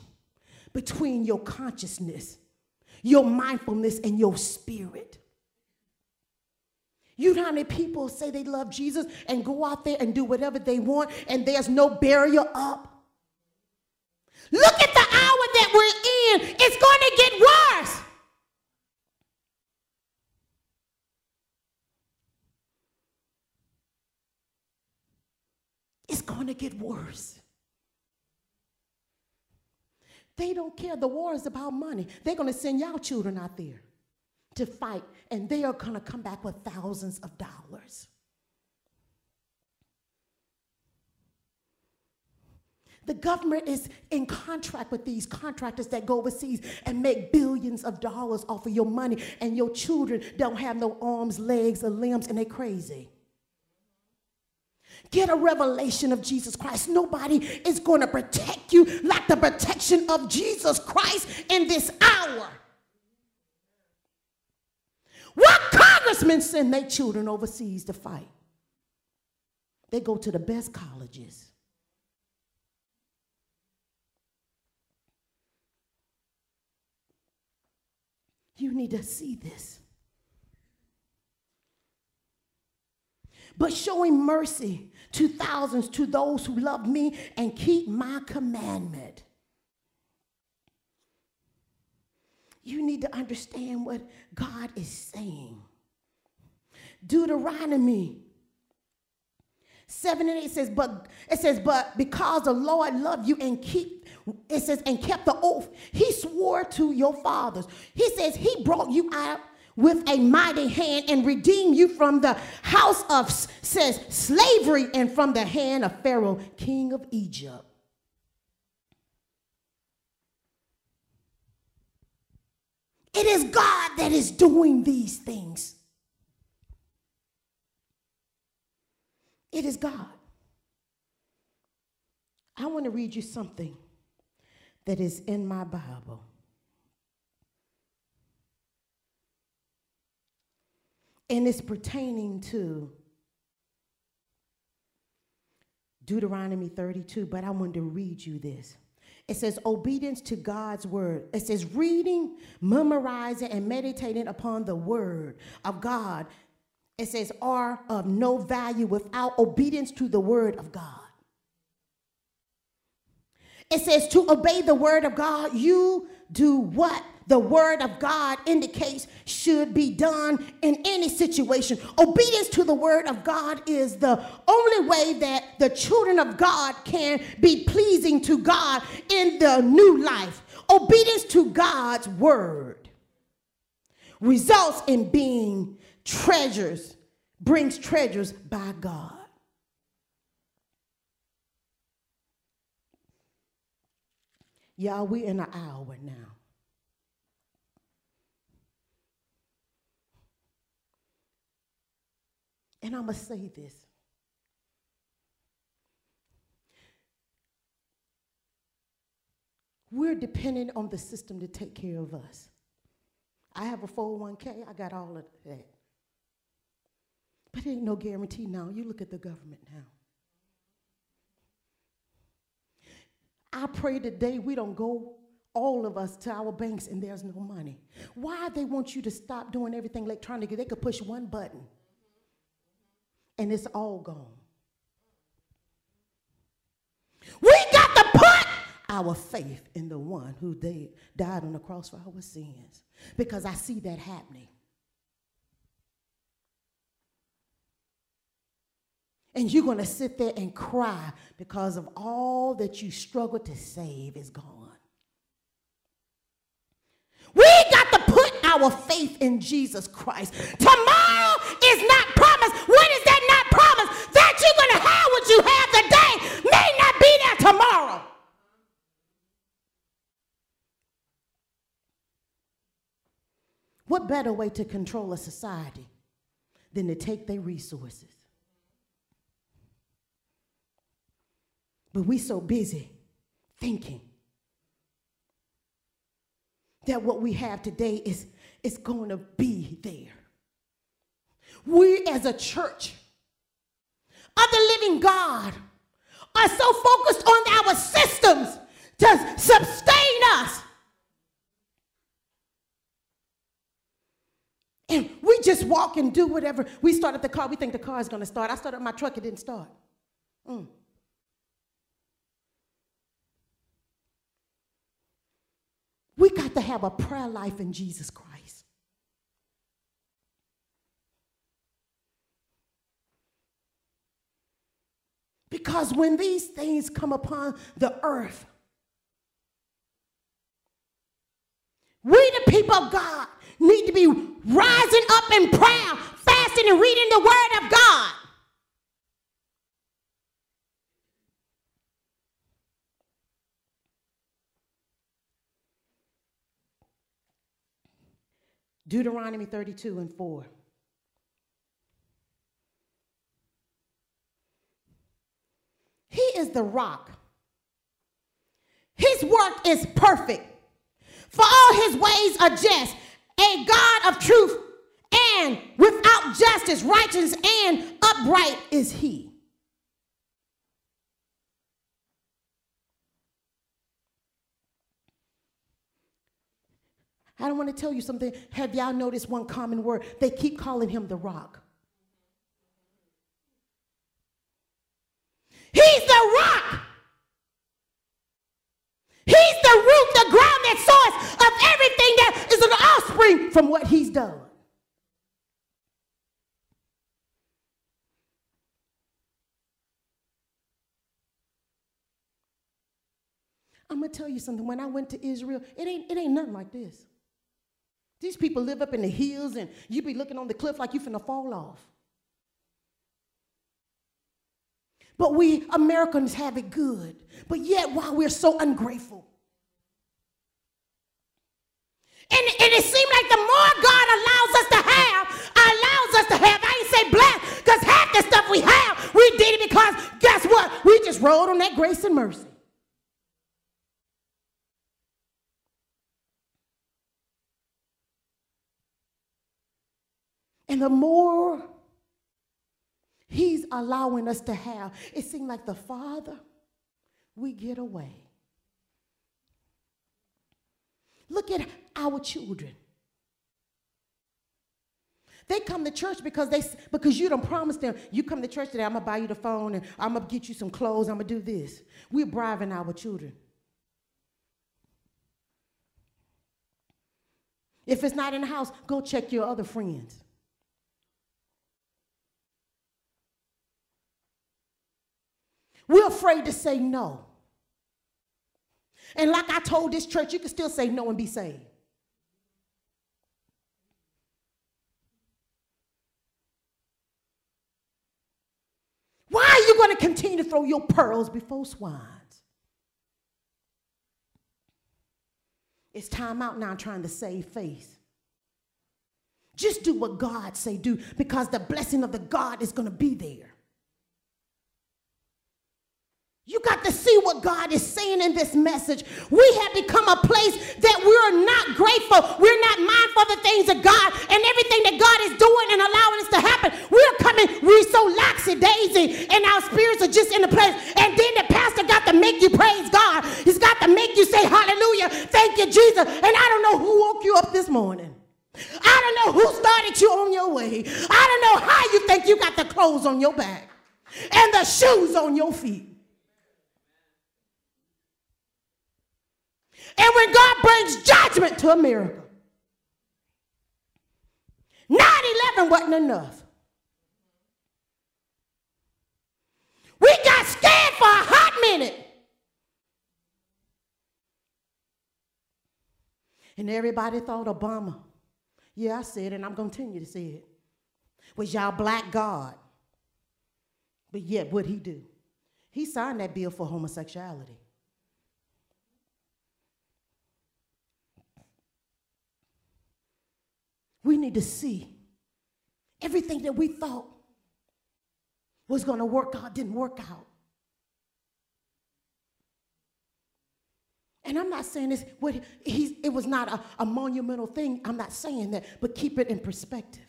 [0.73, 2.37] between your consciousness
[3.03, 5.19] your mindfulness, and your spirit.
[7.15, 10.23] You know how many people say they love Jesus and go out there and do
[10.23, 12.89] whatever they want, and there's no barrier up?
[14.51, 16.55] Look at the hour that we're in.
[16.59, 17.99] It's going to get worse.
[26.07, 27.39] It's going to get worse.
[30.37, 30.95] They don't care.
[30.95, 32.07] The war is about money.
[32.23, 33.81] They're going to send y'all children out there
[34.55, 38.07] to fight, and they are going to come back with thousands of dollars.
[43.05, 47.99] The government is in contract with these contractors that go overseas and make billions of
[47.99, 52.27] dollars off of your money, and your children don't have no arms, legs, or limbs,
[52.27, 53.09] and they're crazy.
[55.11, 56.89] Get a revelation of Jesus Christ.
[56.89, 62.47] Nobody is going to protect you like the protection of Jesus Christ in this hour.
[65.35, 68.27] What congressmen send their children overseas to fight?
[69.91, 71.51] They go to the best colleges.
[78.57, 79.79] You need to see this.
[83.57, 89.23] but showing mercy to thousands to those who love me and keep my commandment.
[92.63, 94.01] You need to understand what
[94.33, 95.61] God is saying.
[97.05, 98.19] Deuteronomy
[99.87, 104.07] 7 and 8 says, but it says, but because the Lord loved you and keep
[104.49, 107.67] it says, and kept the oath, he swore to your fathers.
[107.93, 109.41] He says he brought you out
[109.75, 115.33] with a mighty hand and redeem you from the house of says slavery and from
[115.33, 117.65] the hand of Pharaoh, king of Egypt.
[123.13, 125.75] It is God that is doing these things.
[129.51, 130.07] It is God.
[132.57, 133.77] I want to read you something
[134.85, 136.23] that is in my Bible.
[141.33, 142.91] And it's pertaining to
[146.05, 148.77] Deuteronomy 32, but I wanted to read you this.
[149.27, 151.29] It says, obedience to God's word.
[151.33, 156.27] It says, reading, memorizing, and meditating upon the word of God.
[156.99, 160.99] It says, are of no value without obedience to the word of God.
[163.71, 167.03] It says, to obey the word of God, you do what?
[167.27, 171.77] The word of God indicates should be done in any situation.
[171.97, 176.75] Obedience to the word of God is the only way that the children of God
[176.83, 180.41] can be pleasing to God in the new life.
[180.69, 182.89] Obedience to God's word
[184.19, 186.95] results in being treasures,
[187.39, 189.13] brings treasures by God.
[194.77, 196.32] Y'all, we in an hour now.
[202.83, 203.73] And I'm going to say this.
[209.89, 212.49] We're dependent on the system to take care of us.
[213.55, 215.65] I have a 401k, I got all of that.
[217.53, 218.69] But ain't no guarantee now.
[218.73, 219.83] You look at the government now.
[223.53, 225.13] I pray today we don't go
[225.53, 227.79] all of us to our banks and there's no money.
[228.15, 230.57] Why they want you to stop doing everything electronically?
[230.57, 231.61] They could push one button
[233.37, 234.27] and it's all gone.
[237.41, 238.47] We got to put
[238.89, 242.83] our faith in the one who died on the cross for our sins
[243.17, 244.49] because I see that happening.
[249.35, 253.55] And you're going to sit there and cry because of all that you struggled to
[253.55, 254.69] save is gone.
[257.33, 260.35] We got to put our faith in Jesus Christ.
[260.59, 262.07] Tomorrow is not
[263.53, 264.09] is that?
[264.13, 266.13] That you're going to have what you have today
[266.51, 268.01] may not be there tomorrow.
[273.87, 275.87] What better way to control a society
[276.73, 278.09] than to take their resources?
[281.93, 282.89] But we so busy
[283.59, 284.01] thinking
[286.85, 288.25] that what we have today is,
[288.63, 290.13] is going to be there.
[291.65, 292.93] We as a church
[294.37, 295.53] of the living God
[296.35, 298.59] are so focused on our systems
[298.97, 300.61] to sustain us.
[304.89, 306.65] And we just walk and do whatever.
[306.81, 308.51] We start up the car, we think the car is going to start.
[308.51, 309.69] I started my truck, it didn't start.
[310.47, 310.67] Mm.
[316.15, 318.62] We got to have a prayer life in Jesus Christ.
[325.53, 328.47] Because when these things come upon the earth,
[332.03, 333.27] we, the people of God,
[333.59, 338.13] need to be rising up in prayer, fasting, and reading the Word of God.
[348.87, 350.47] Deuteronomy 32 and 4.
[356.13, 357.11] He is the rock.
[358.95, 360.45] His work is perfect.
[361.29, 362.95] For all his ways are just,
[363.39, 364.55] a God of truth,
[365.39, 369.31] and without justice, righteous, and upright is he.
[377.39, 378.31] I don't want to tell you something.
[378.51, 380.03] Have y'all noticed one common word?
[380.19, 381.62] They keep calling him the rock.
[385.73, 386.79] He's the rock.
[389.25, 394.09] He's the root, the grounded source of everything that is an offspring from what he's
[394.09, 394.39] done.
[403.89, 404.65] I'm gonna tell you something.
[404.65, 407.05] When I went to Israel, it ain't, it ain't nothing like this.
[408.19, 410.93] These people live up in the hills and you be looking on the cliff like
[410.93, 411.92] you finna fall off.
[415.17, 417.15] But we Americans have it good.
[417.47, 419.25] But yet, why we're so ungrateful.
[422.31, 426.37] And, and it seems like the more God allows us to have, allows us to
[426.37, 429.95] have, I ain't say blessed, because half the stuff we have, we did it because
[430.19, 430.71] guess what?
[430.83, 432.47] We just rode on that grace and mercy.
[440.69, 441.61] And the more
[443.73, 446.37] allowing us to have, it seems like the farther
[447.35, 448.15] we get away.
[451.29, 452.75] Look at our children.
[455.47, 458.71] They come to church because they because you don't promise them, you come to church
[458.71, 461.15] today, I'm gonna buy you the phone and I'm gonna get you some clothes, I'm
[461.15, 461.81] gonna do this.
[462.11, 463.33] We're bribing our children.
[467.85, 470.22] If it's not in the house, go check your other friends.
[475.87, 477.25] We're afraid to say no.
[479.15, 481.59] And like I told this church, you can still say no and be saved.
[489.29, 492.03] Why are you going to continue to throw your pearls before swines?
[495.93, 497.99] It's time out now trying to save face.
[499.55, 502.91] Just do what God say do because the blessing of the God is going to
[502.91, 503.52] be there.
[506.45, 509.05] You got to see what God is saying in this message.
[509.31, 512.19] We have become a place that we're not grateful.
[512.35, 515.79] We're not mindful of the things of God and everything that God is doing and
[515.79, 516.69] allowing us to happen.
[516.91, 520.75] We're coming, we're so laxy daisy, and our spirits are just in the place.
[520.99, 523.23] And then the pastor got to make you praise God.
[523.47, 525.07] He's got to make you say hallelujah.
[525.31, 526.03] Thank you, Jesus.
[526.03, 528.13] And I don't know who woke you up this morning.
[528.83, 530.83] I don't know who started you on your way.
[530.83, 533.71] I don't know how you think you got the clothes on your back
[534.29, 535.92] and the shoes on your feet.
[539.97, 542.23] And when God brings judgment to America,
[544.89, 544.99] 9
[545.57, 546.43] 11 wasn't enough.
[549.99, 552.07] We got scared for a hot minute.
[556.57, 557.95] And everybody thought Obama,
[558.75, 560.45] yeah, I said and I'm going to continue to say it,
[561.35, 562.55] was y'all black God.
[564.11, 565.01] But yet, what'd he do?
[565.71, 567.57] He signed that bill for homosexuality.
[574.13, 574.87] We need to see
[575.99, 577.07] everything that we thought
[578.67, 580.27] was going to work out didn't work out.
[584.23, 585.33] And I'm not saying this, what
[585.65, 587.81] he's, it was not a, a monumental thing.
[587.85, 590.05] I'm not saying that, but keep it in perspective.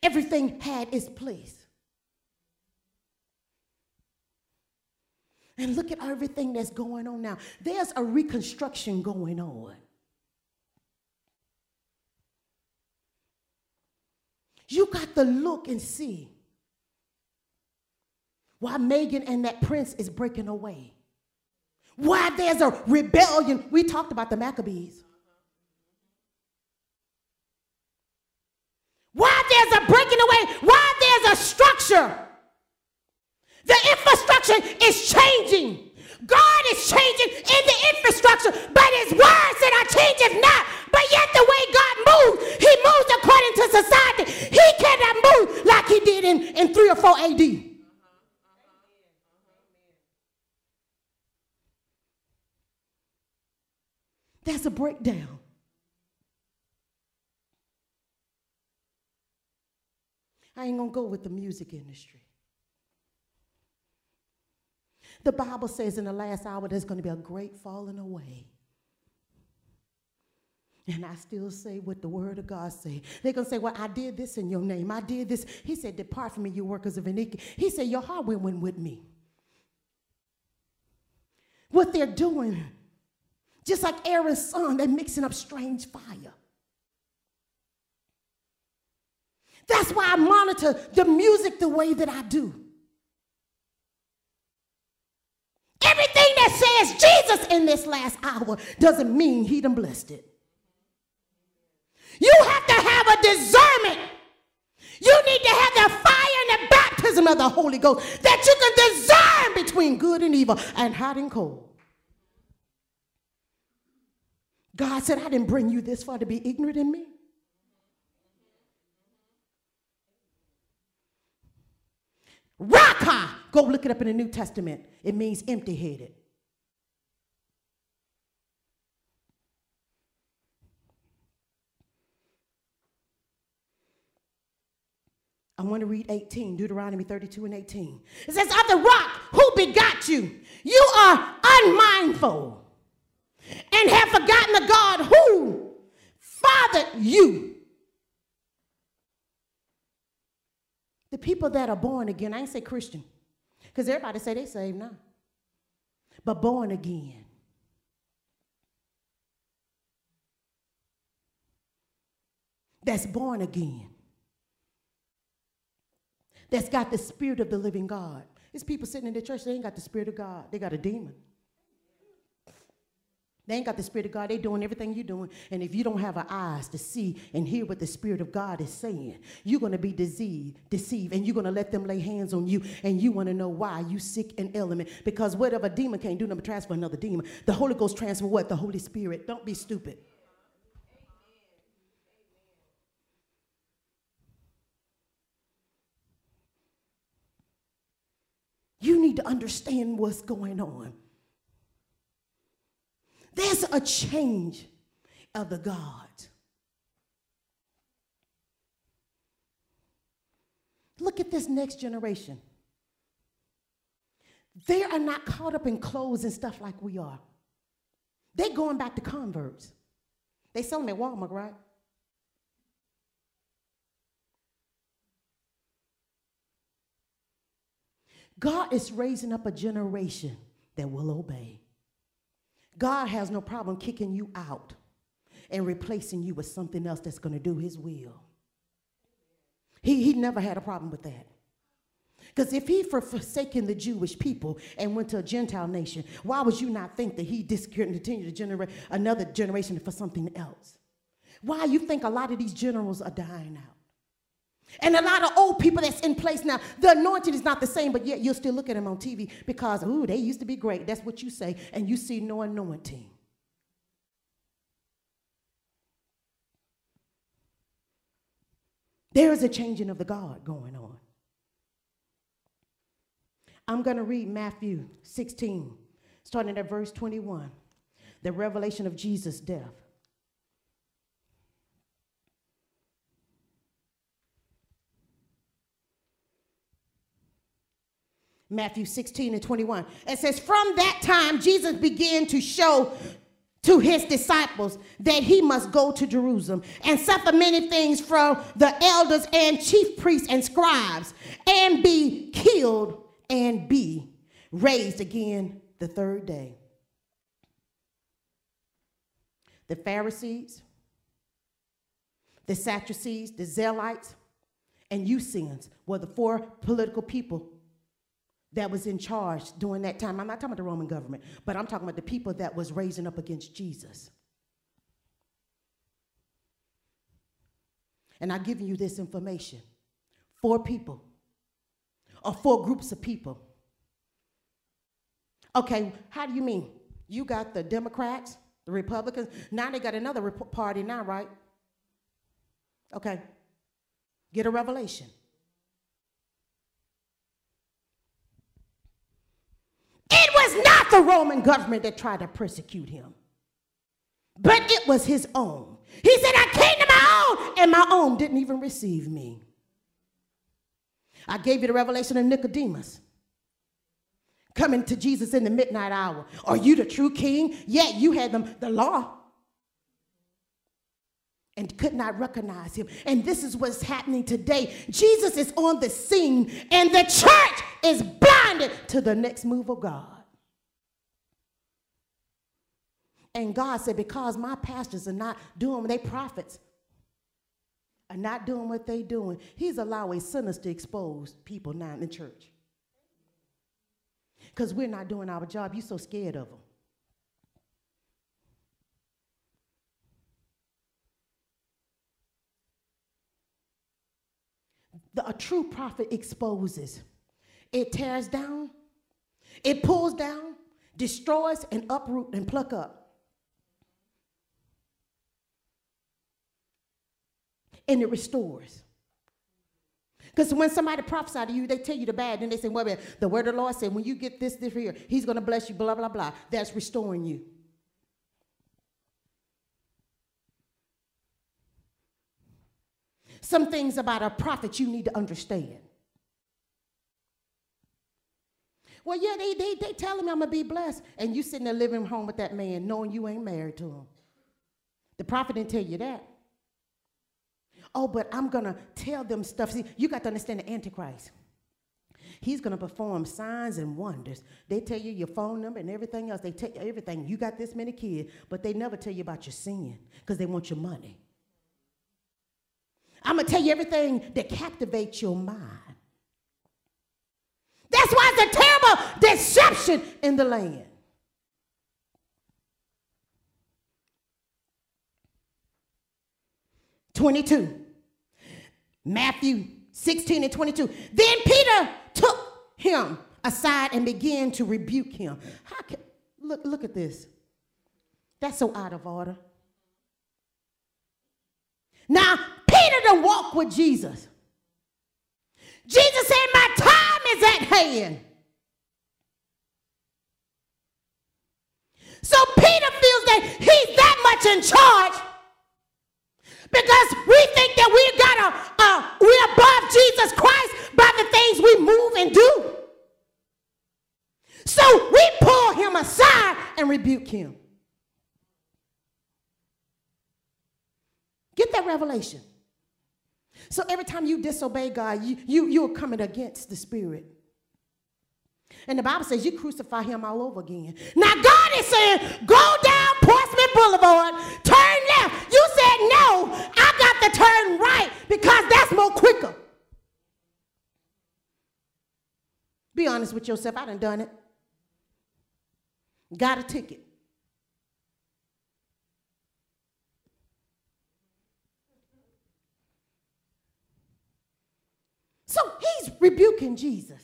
[0.00, 1.56] Everything had its place.
[5.58, 7.38] And look at everything that's going on now.
[7.60, 9.74] There's a reconstruction going on.
[14.68, 16.28] You got to look and see
[18.58, 20.92] why Meghan and that prince is breaking away.
[21.96, 23.64] Why there's a rebellion.
[23.70, 25.02] We talked about the Maccabees.
[29.14, 30.56] Why there's a breaking away.
[30.60, 32.18] Why there's a structure.
[33.64, 35.90] The infrastructure is changing.
[36.26, 40.66] God is changing in the infrastructure, but his word said, I change it not.
[47.16, 47.64] In 3 or 4 AD.
[54.44, 55.38] That's a breakdown.
[60.56, 62.20] I ain't gonna go with the music industry.
[65.22, 68.46] The Bible says in the last hour there's to be a great falling away.
[70.88, 73.02] And I still say what the word of God say.
[73.22, 74.90] They're going to say, well, I did this in your name.
[74.90, 75.44] I did this.
[75.62, 77.44] He said, depart from me, you workers of iniquity.
[77.56, 79.02] He said, your heart went with me.
[81.70, 82.64] What they're doing,
[83.66, 86.32] just like Aaron's son, they're mixing up strange fire.
[89.66, 92.54] That's why I monitor the music the way that I do.
[95.84, 100.27] Everything that says Jesus in this last hour doesn't mean he done blessed it.
[102.20, 104.10] You have to have a discernment.
[105.00, 108.54] You need to have the fire and the baptism of the Holy Ghost that you
[108.60, 111.68] can discern between good and evil and hot and cold.
[114.74, 117.06] God said, I didn't bring you this far to be ignorant in me.
[122.58, 123.28] Raca.
[123.50, 124.84] Go look it up in the New Testament.
[125.02, 126.14] It means empty headed.
[135.58, 138.00] I want to read 18, Deuteronomy 32 and 18.
[138.28, 142.64] It says, Of the rock who begot you, you are unmindful
[143.72, 145.72] and have forgotten the God who
[146.20, 147.56] fathered you.
[151.10, 153.02] The people that are born again, I ain't say Christian,
[153.64, 154.90] because everybody say they saved now.
[156.24, 157.24] But born again.
[162.84, 163.87] That's born again.
[166.50, 168.22] That's got the spirit of the living God.
[168.52, 170.44] There's people sitting in the church, they ain't got the spirit of God.
[170.50, 171.14] They got a demon.
[173.48, 174.28] They ain't got the Spirit of God.
[174.28, 175.30] They doing everything you're doing.
[175.50, 178.60] And if you don't have eyes to see and hear what the Spirit of God
[178.60, 181.98] is saying, you're going to be deceived, deceived, and you're going to let them lay
[181.98, 182.62] hands on you.
[182.82, 184.90] And you want to know why you sick and element.
[185.02, 187.26] Because whatever demon can't do, number transfer another demon.
[187.46, 188.50] The Holy Ghost transfer what?
[188.50, 189.26] The Holy Spirit.
[189.26, 189.96] Don't be stupid.
[198.80, 200.92] You need to understand what's going on.
[203.34, 204.66] There's a change
[205.34, 206.06] of the God.
[211.00, 212.40] Look at this next generation.
[214.68, 217.18] They are not caught up in clothes and stuff like we are.
[218.36, 219.72] They're going back to Converse.
[220.54, 221.54] They sell them at Walmart, right?
[228.38, 230.36] God is raising up a generation
[230.76, 231.60] that will obey.
[232.76, 234.74] God has no problem kicking you out
[235.50, 238.22] and replacing you with something else that's going to do his will.
[239.82, 241.26] He, he never had a problem with that.
[242.34, 246.42] Because if he for forsaken the Jewish people and went to a Gentile nation, why
[246.42, 250.78] would you not think that he continue to generate another generation for something else?
[251.40, 253.77] Why you think a lot of these generals are dying out?
[254.80, 257.66] And a lot of old people that's in place now, the anointing is not the
[257.66, 260.46] same, but yet you'll still look at them on TV because, ooh, they used to
[260.46, 260.86] be great.
[260.86, 263.10] That's what you say, and you see no anointing.
[269.12, 270.96] There is a changing of the guard going on.
[273.66, 275.74] I'm going to read Matthew 16,
[276.22, 277.50] starting at verse 21,
[278.22, 279.87] the revelation of Jesus' death.
[288.50, 289.84] Matthew 16 and 21.
[290.06, 292.92] It says, From that time, Jesus began to show
[293.62, 298.74] to his disciples that he must go to Jerusalem and suffer many things from the
[298.82, 301.12] elders and chief priests and scribes
[301.46, 304.08] and be killed and be
[304.52, 306.56] raised again the third day.
[309.66, 310.62] The Pharisees,
[312.46, 314.14] the Sadducees, the Zealots,
[314.90, 317.50] and Essenes were the four political people
[318.52, 320.20] that was in charge during that time.
[320.20, 322.72] I'm not talking about the Roman government, but I'm talking about the people that was
[322.72, 324.10] raising up against Jesus.
[328.20, 329.60] And I'm giving you this information.
[330.40, 331.04] Four people,
[332.24, 333.40] or four groups of people.
[335.54, 336.70] Okay, how do you mean?
[337.08, 338.36] You got the Democrats,
[338.66, 339.28] the Republicans.
[339.50, 341.28] Now they got another party now, right?
[342.94, 343.20] Okay.
[344.32, 345.06] Get a revelation.
[350.10, 353.14] It was not the Roman government that tried to persecute him,
[354.38, 355.76] but it was his own.
[356.02, 359.42] He said, I came to my own, and my own didn't even receive me.
[361.26, 363.00] I gave you the revelation of Nicodemus
[364.54, 366.26] coming to Jesus in the midnight hour.
[366.44, 367.56] Are you the true king?
[367.66, 369.18] Yet you had them, the law
[371.56, 372.86] and could not recognize him.
[373.04, 374.72] And this is what's happening today.
[374.90, 379.80] Jesus is on the scene, and the church is blinded to the next move of
[379.80, 380.17] God.
[383.38, 386.58] And God said, Because my pastors are not doing they prophets
[388.10, 392.08] are not doing what they doing, He's allowing sinners to expose people now in the
[392.08, 392.50] church.
[394.48, 395.72] Because we're not doing our job.
[395.72, 396.58] You're so scared of them.
[405.14, 407.02] the, a true prophet exposes.
[407.72, 408.70] It tears down,
[409.62, 410.54] it pulls down,
[410.96, 413.07] destroys, and uproot and pluck up.
[417.88, 418.82] And it restores.
[420.26, 422.84] Because when somebody prophesies to you, they tell you the bad, then they say, well,
[423.18, 425.42] the word of the Lord said, when you get this, this here, he's going to
[425.42, 426.32] bless you, blah, blah, blah.
[426.50, 427.40] That's restoring you.
[433.48, 435.78] some things about a prophet you need to understand.
[439.04, 441.02] Well, yeah, they, they, they telling me I'm going to be blessed.
[441.16, 444.06] And you sitting there living home with that man knowing you ain't married to him.
[445.16, 446.24] The prophet didn't tell you that.
[447.94, 449.72] Oh, but I'm going to tell them stuff.
[449.72, 451.30] See, you got to understand the Antichrist.
[452.40, 454.44] He's going to perform signs and wonders.
[454.68, 456.40] They tell you your phone number and everything else.
[456.40, 457.26] They tell you everything.
[457.26, 460.46] You got this many kids, but they never tell you about your sin because they
[460.46, 461.18] want your money.
[463.22, 465.58] I'm going to tell you everything that captivates your mind.
[467.90, 470.84] That's why it's a terrible deception in the land.
[477.18, 477.84] Twenty-two.
[479.04, 480.88] Matthew 16 and 22.
[481.12, 485.36] Then Peter took him aside and began to rebuke him.
[485.64, 485.96] How can,
[486.40, 487.26] look, look at this.
[488.40, 489.36] That's so out of order.
[492.08, 492.38] Now,
[492.68, 494.28] Peter to walk with Jesus.
[495.88, 498.20] Jesus said, My time is at hand.
[502.22, 505.27] So Peter feels that he's that much in charge
[506.70, 508.48] because we think that we got a,
[508.78, 512.74] uh, we're above Jesus Christ by the things we move and do.
[514.66, 517.56] So we pull him aside and rebuke him.
[521.56, 522.40] Get that revelation.
[523.70, 527.26] So every time you disobey God, you, you, you're coming against the Spirit.
[528.86, 530.94] And the Bible says you crucify him all over again.
[531.16, 535.47] Now God is saying, go down Portsmouth Boulevard, turn left.
[535.98, 539.54] Said no, I got to turn right because that's more quicker.
[542.94, 543.76] Be honest with yourself.
[543.76, 544.28] I done done it.
[546.36, 547.00] Got a ticket.
[555.46, 557.22] So he's rebuking Jesus.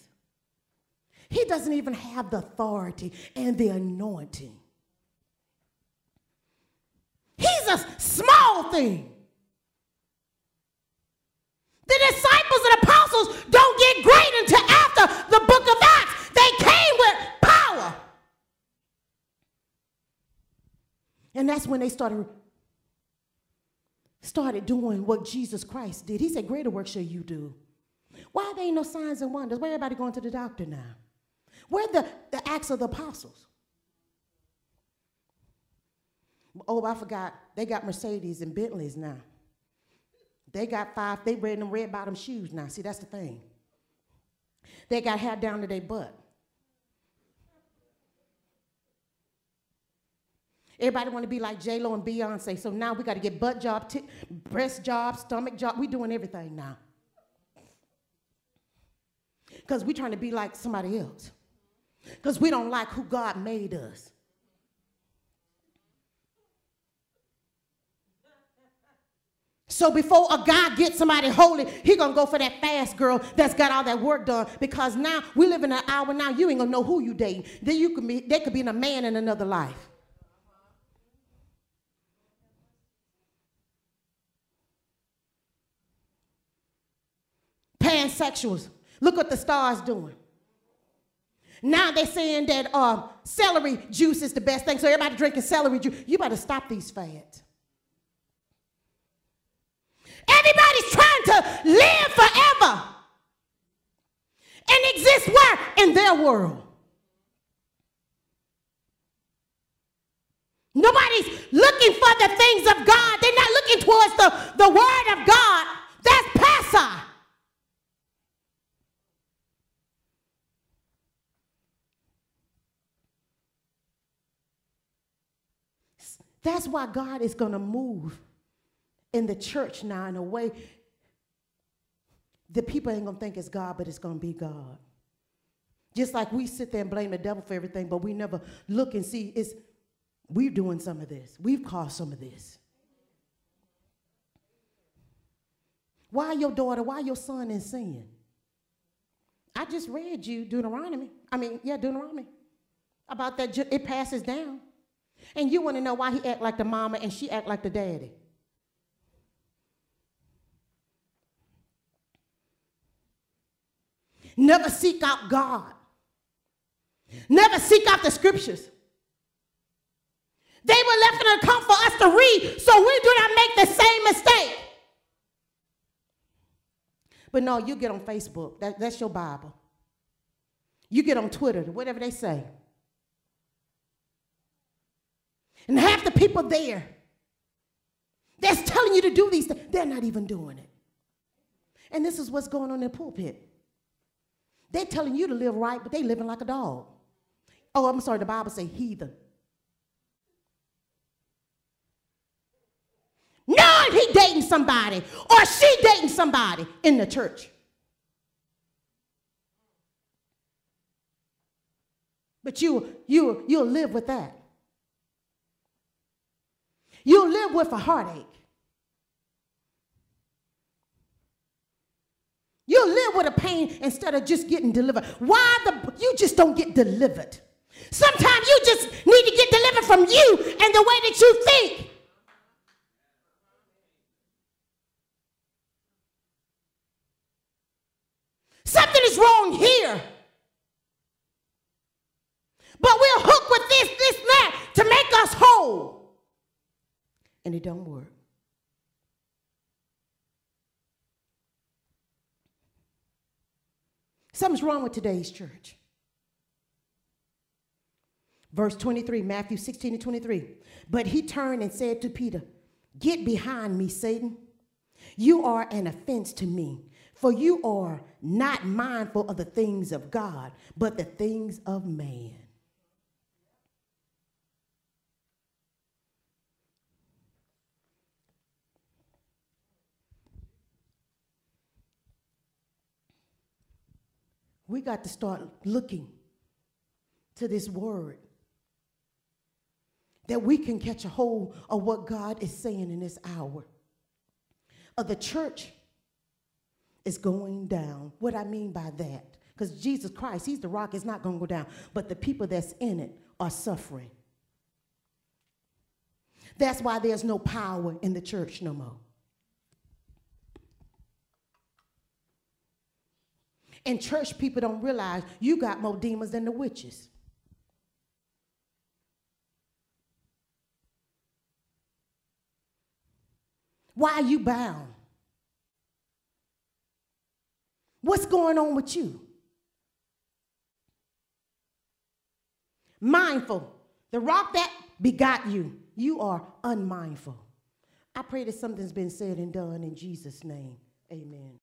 [1.29, 4.57] He doesn't even have the authority and the anointing.
[7.99, 9.11] Small thing.
[11.87, 16.31] The disciples and apostles don't get great until after the book of Acts.
[16.31, 17.95] They came with power.
[21.35, 22.27] And that's when they started
[24.23, 26.21] started doing what Jesus Christ did.
[26.21, 27.55] He said, Greater work shall you do.
[28.33, 29.59] Why there ain't no signs and wonders?
[29.59, 30.97] Why everybody going to the doctor now?
[31.69, 33.47] Where the, the Acts of the Apostles?
[36.69, 37.35] Oh, I forgot.
[37.57, 39.17] They got Mercedes and Bentleys now.
[40.53, 42.69] They got five, they wearing them red bottom shoes now.
[42.69, 43.41] See, that's the thing.
[44.89, 46.17] They got hair down to their butt.
[50.79, 53.39] Everybody want to be like J Lo and Beyonce, so now we got to get
[53.39, 55.79] butt job, t- breast job, stomach job.
[55.79, 56.77] We doing everything now
[59.49, 61.31] because we're trying to be like somebody else
[62.05, 64.11] because we don't like who God made us.
[69.75, 73.55] So before a guy gets somebody holy, he gonna go for that fast girl that's
[73.55, 74.47] got all that work done.
[74.61, 77.47] Because now we live in an hour now, you ain't gonna know who you dating.
[77.61, 79.75] Then you could be, they could be in a man in another life.
[87.81, 88.69] Pansexuals.
[89.01, 90.15] Look what the stars doing.
[91.63, 95.81] Now they're saying that uh, celery juice is the best thing, so everybody drinking celery
[95.81, 95.97] juice.
[96.07, 97.44] You better stop these fads.
[100.29, 102.83] Everybody's trying to live forever
[104.69, 105.59] and exist where?
[105.79, 106.63] In their world.
[110.75, 113.19] Nobody's looking for the things of God.
[113.21, 115.67] They're not looking towards the, the word of God.
[116.03, 117.01] That's passive.
[126.43, 128.19] That's why God is going to move
[129.15, 130.51] in the church now in a way
[132.51, 134.79] the people ain't to think it's God, but it's to be God.
[135.97, 138.95] Just like we sit there and blame the devil for everything, but we never look
[138.95, 139.55] and see it's
[140.29, 141.37] we're doing some of this.
[141.41, 142.59] We've caused some of this.
[146.11, 148.07] Why your daughter, why your son in sin?
[149.55, 151.11] I just read you Deuteronomy.
[151.31, 152.27] I mean, yeah, Deuteronomy.
[153.09, 154.61] About that, it passes down.
[155.37, 157.63] And you want to know why he act like the mama and she act like
[157.63, 158.13] the daddy.
[164.37, 165.73] Never seek out God.
[167.29, 168.71] Never seek out the scriptures.
[170.65, 173.69] They were left in a account for us to read so we do not make
[173.69, 174.59] the same mistake.
[177.31, 178.61] But no, you get on Facebook.
[178.61, 179.55] That, that's your Bible.
[180.89, 182.45] You get on Twitter, whatever they say.
[185.67, 186.87] And half the people there
[188.39, 190.69] that's telling you to do these things, they're not even doing it.
[191.91, 193.44] And this is what's going on in the pulpit.
[194.75, 196.87] They're telling you to live right, but they living like a dog.
[197.77, 199.13] Oh, I'm sorry, the Bible say heathen.
[203.47, 205.01] No, he dating somebody
[205.31, 207.49] or she dating somebody in the church.
[212.43, 214.37] But you you you'll live with that.
[217.05, 218.27] You'll live with a heartache.
[222.75, 225.05] You'll live with a pain instead of just getting delivered.
[225.21, 227.39] Why the you just don't get delivered?
[227.93, 231.91] Sometimes you just need to get delivered from you and the way that you think.
[238.65, 240.03] Something is wrong here.
[242.81, 246.11] But we'll hook with this, this, that to make us whole
[247.45, 248.11] and it don't work.
[254.35, 255.77] Something's wrong with today's church.
[258.53, 260.49] Verse 23, Matthew 16 and 23.
[260.91, 262.43] But he turned and said to Peter,
[262.99, 264.37] Get behind me, Satan.
[265.17, 270.11] You are an offense to me, for you are not mindful of the things of
[270.11, 272.35] God, but the things of man.
[284.75, 286.09] We got to start looking
[287.37, 288.19] to this word
[290.27, 293.69] that we can catch a hold of what God is saying in this hour.
[294.99, 295.71] Of the church
[297.05, 298.11] is going down.
[298.19, 301.39] What I mean by that, because Jesus Christ, He's the rock, is not going to
[301.39, 304.11] go down, but the people that's in it are suffering.
[306.59, 308.97] That's why there's no power in the church no more.
[313.87, 317.09] And church people don't realize you got more demons than the witches.
[323.95, 324.89] Why are you bound?
[328.01, 329.21] What's going on with you?
[333.01, 333.71] Mindful.
[334.11, 334.71] The rock that
[335.01, 337.37] begot you, you are unmindful.
[338.17, 340.77] I pray that something's been said and done in Jesus' name.
[341.13, 341.53] Amen.